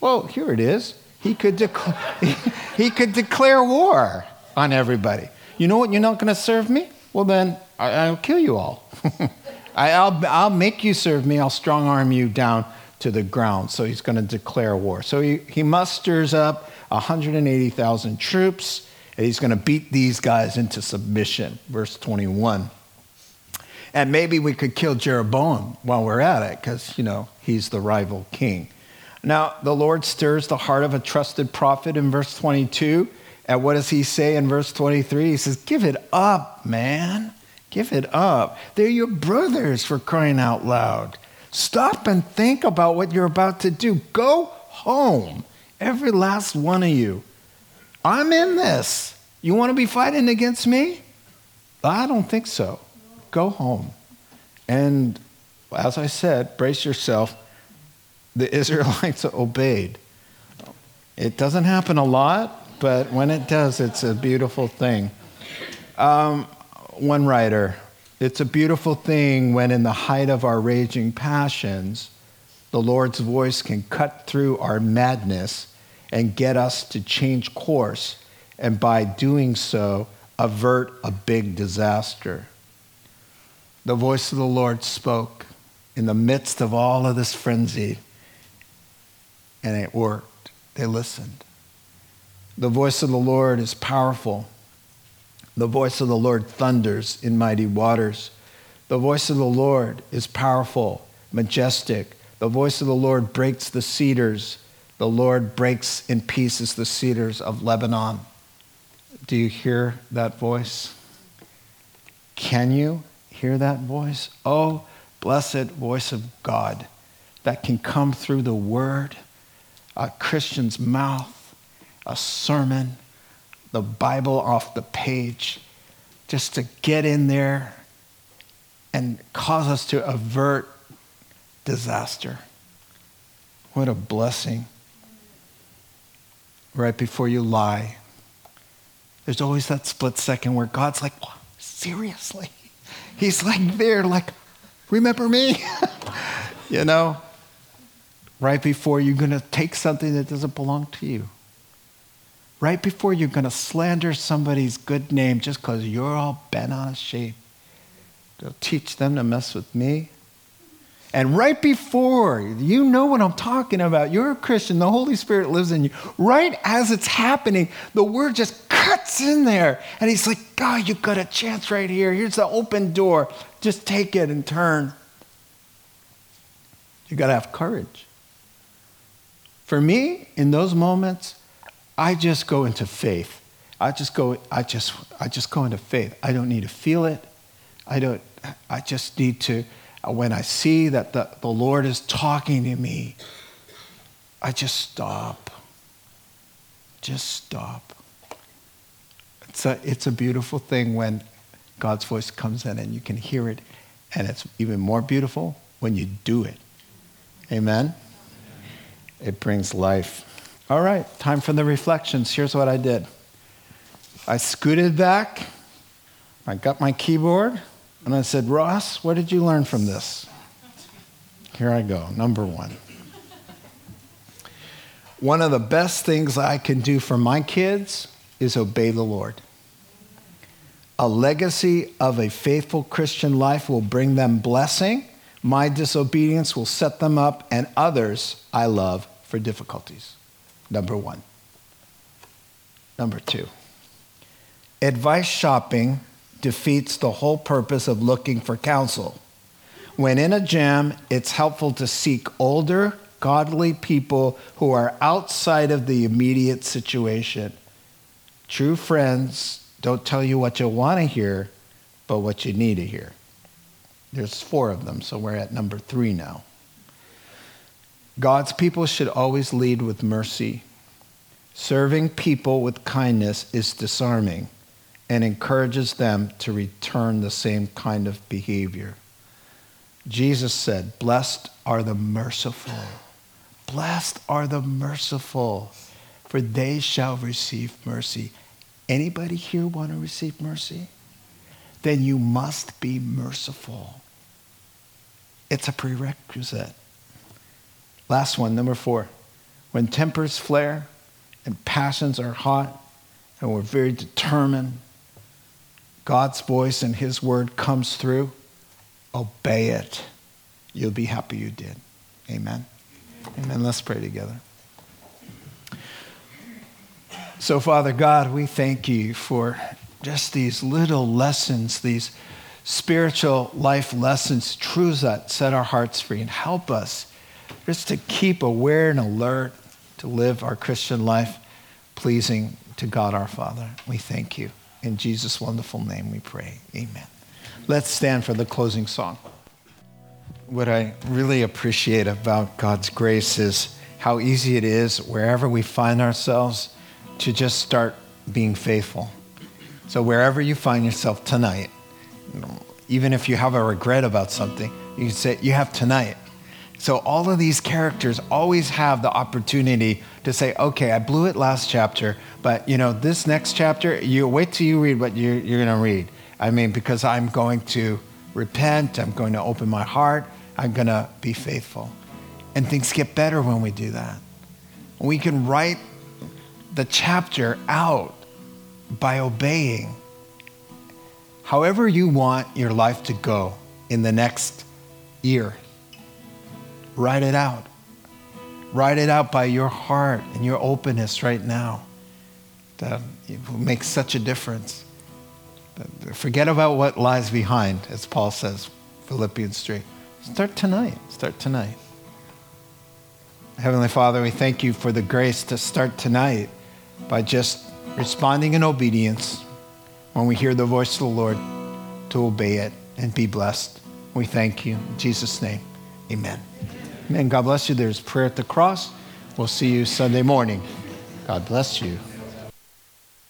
[0.00, 0.94] Well, here it is.
[1.20, 1.60] He could,
[2.76, 4.24] he could declare war
[4.56, 5.28] on everybody.
[5.58, 5.92] You know what?
[5.92, 6.88] You're not going to serve me?
[7.12, 8.88] Well, then I'll kill you all.
[9.76, 11.38] I, will I'll make you serve me.
[11.38, 12.64] I'll strong arm you down
[13.00, 13.70] to the ground.
[13.70, 15.02] So he's going to declare war.
[15.02, 18.86] So he, he musters up 180,000 troops.
[19.16, 21.58] And he's going to beat these guys into submission.
[21.68, 22.70] Verse 21.
[23.92, 27.80] And maybe we could kill Jeroboam while we're at it, because, you know, he's the
[27.80, 28.68] rival king.
[29.22, 33.08] Now, the Lord stirs the heart of a trusted prophet in verse 22.
[33.46, 35.30] And what does he say in verse 23?
[35.30, 37.34] He says, Give it up, man.
[37.70, 38.58] Give it up.
[38.74, 41.18] They're your brothers for crying out loud.
[41.50, 43.96] Stop and think about what you're about to do.
[44.12, 45.44] Go home,
[45.80, 47.22] every last one of you.
[48.04, 49.18] I'm in this.
[49.42, 51.02] You want to be fighting against me?
[51.82, 52.80] I don't think so.
[53.30, 53.90] Go home.
[54.68, 55.18] And
[55.76, 57.36] as I said, brace yourself.
[58.36, 59.98] The Israelites obeyed.
[61.16, 65.10] It doesn't happen a lot, but when it does, it's a beautiful thing.
[65.98, 66.44] Um,
[66.94, 67.76] one writer,
[68.20, 72.10] it's a beautiful thing when, in the height of our raging passions,
[72.70, 75.74] the Lord's voice can cut through our madness
[76.12, 78.16] and get us to change course,
[78.58, 80.06] and by doing so,
[80.38, 82.46] avert a big disaster.
[83.84, 85.46] The voice of the Lord spoke
[85.96, 87.98] in the midst of all of this frenzy,
[89.62, 90.50] and it worked.
[90.74, 91.44] They listened.
[92.56, 94.48] The voice of the Lord is powerful.
[95.56, 98.30] The voice of the Lord thunders in mighty waters.
[98.88, 102.16] The voice of the Lord is powerful, majestic.
[102.38, 104.58] The voice of the Lord breaks the cedars.
[104.98, 108.20] The Lord breaks in pieces the cedars of Lebanon.
[109.26, 110.94] Do you hear that voice?
[112.34, 114.30] Can you hear that voice?
[114.44, 114.84] Oh,
[115.20, 116.86] blessed voice of God
[117.42, 119.16] that can come through the word,
[119.96, 121.54] a Christian's mouth,
[122.06, 122.96] a sermon,
[123.72, 125.60] the Bible off the page,
[126.28, 127.74] just to get in there
[128.92, 130.68] and cause us to avert
[131.64, 132.38] disaster.
[133.72, 134.66] What a blessing.
[136.74, 137.96] Right before you lie,
[139.24, 141.12] there's always that split second where God's like,
[141.58, 142.50] seriously?
[143.16, 144.30] He's like there, like,
[144.88, 145.62] remember me?
[146.70, 147.16] you know,
[148.40, 151.28] right before you're going to take something that doesn't belong to you
[152.60, 156.88] right before you're going to slander somebody's good name just because you're all bent on
[156.88, 157.34] a shape.
[158.38, 160.10] They'll teach them to mess with me.
[161.12, 164.12] And right before, you know what I'm talking about.
[164.12, 165.90] You're a Christian, the Holy Spirit lives in you.
[166.18, 169.82] Right as it's happening, the word just cuts in there.
[169.98, 172.12] And he's like, God, you've got a chance right here.
[172.12, 173.32] Here's the open door.
[173.60, 174.92] Just take it and turn.
[177.08, 178.06] You got to have courage.
[179.70, 181.36] For me, in those moments,
[181.96, 183.40] I just go into faith.
[183.78, 186.18] I just go, I just, I just go into faith.
[186.24, 187.24] I don't need to feel it.
[187.86, 188.20] I don't,
[188.68, 189.62] I just need to,
[190.02, 193.14] uh, when I see that the, the Lord is talking to me,
[194.42, 195.52] I just stop.
[197.00, 197.94] Just stop.
[199.48, 201.22] It's a, it's a beautiful thing when
[201.78, 203.60] God's voice comes in and you can hear it.
[204.16, 206.56] And it's even more beautiful when you do it.
[207.52, 207.94] Amen?
[209.22, 210.26] It brings life.
[210.70, 212.32] All right, time for the reflections.
[212.32, 213.06] Here's what I did
[214.26, 215.46] I scooted back,
[216.46, 217.60] I got my keyboard,
[218.04, 220.26] and I said, Ross, what did you learn from this?
[221.58, 222.76] Here I go, number one.
[225.18, 228.08] One of the best things I can do for my kids
[228.38, 229.42] is obey the Lord.
[230.98, 235.08] A legacy of a faithful Christian life will bring them blessing.
[235.42, 240.16] My disobedience will set them up and others I love for difficulties.
[240.68, 241.22] Number one.
[242.98, 243.48] Number two,
[244.82, 246.00] advice shopping
[246.42, 249.18] defeats the whole purpose of looking for counsel.
[249.96, 255.86] When in a jam, it's helpful to seek older, godly people who are outside of
[255.86, 257.54] the immediate situation.
[258.48, 261.48] True friends don't tell you what you want to hear,
[262.06, 263.12] but what you need to hear.
[264.12, 266.42] There's four of them, so we're at number three now.
[268.20, 270.62] God's people should always lead with mercy.
[271.54, 274.48] Serving people with kindness is disarming
[275.08, 278.94] and encourages them to return the same kind of behavior.
[280.06, 282.74] Jesus said, Blessed are the merciful.
[283.72, 285.72] Blessed are the merciful,
[286.24, 288.32] for they shall receive mercy.
[288.88, 290.88] Anybody here want to receive mercy?
[291.82, 294.00] Then you must be merciful.
[295.48, 296.74] It's a prerequisite.
[298.10, 299.08] Last one, number four.
[299.70, 300.88] When tempers flare
[301.46, 302.76] and passions are hot
[303.40, 304.78] and we're very determined,
[306.04, 308.32] God's voice and His word comes through,
[309.14, 310.02] obey it.
[310.72, 311.76] You'll be happy you did.
[312.28, 312.66] Amen.
[313.38, 313.62] Amen.
[313.62, 314.40] Let's pray together.
[317.38, 319.56] So, Father God, we thank you for
[320.02, 322.10] just these little lessons, these
[322.64, 327.06] spiritual life lessons, truths that set our hearts free and help us
[327.70, 329.52] just to keep aware and alert
[329.96, 331.38] to live our Christian life
[331.94, 333.70] pleasing to God our Father.
[333.86, 334.50] We thank you.
[334.82, 336.58] In Jesus' wonderful name we pray.
[336.74, 337.06] Amen.
[337.68, 339.18] Let's stand for the closing song.
[340.48, 346.00] What I really appreciate about God's grace is how easy it is, wherever we find
[346.00, 346.74] ourselves,
[347.18, 347.94] to just start
[348.32, 349.12] being faithful.
[349.86, 351.70] So, wherever you find yourself tonight,
[352.88, 356.16] even if you have a regret about something, you can say, You have tonight.
[356.80, 361.36] So, all of these characters always have the opportunity to say, Okay, I blew it
[361.36, 365.34] last chapter, but you know, this next chapter, you wait till you read what you're,
[365.34, 366.08] you're going to read.
[366.38, 368.00] I mean, because I'm going to
[368.32, 370.24] repent, I'm going to open my heart,
[370.56, 371.90] I'm going to be faithful.
[372.54, 374.16] And things get better when we do that.
[374.98, 375.76] We can write
[376.74, 378.14] the chapter out
[378.98, 379.94] by obeying.
[381.42, 383.52] However, you want your life to go
[383.90, 384.64] in the next
[385.20, 385.56] year,
[387.00, 387.66] write it out.
[388.72, 391.86] Write it out by your heart and your openness right now.
[392.78, 394.84] That will make such a difference.
[396.12, 398.70] Forget about what lies behind, as Paul says,
[399.06, 399.82] Philippians 3.
[400.22, 400.98] Start tonight.
[401.08, 401.76] Start tonight.
[403.58, 406.48] Heavenly Father, we thank you for the grace to start tonight
[407.08, 409.42] by just responding in obedience
[410.12, 411.38] when we hear the voice of the Lord
[412.10, 413.80] to obey it and be blessed.
[414.14, 414.74] We thank you.
[414.74, 415.60] In Jesus' name,
[416.10, 416.40] amen.
[417.10, 417.28] Amen.
[417.28, 417.74] God bless you.
[417.74, 418.92] There's prayer at the cross.
[419.36, 420.62] We'll see you Sunday morning.
[421.26, 421.98] God bless you.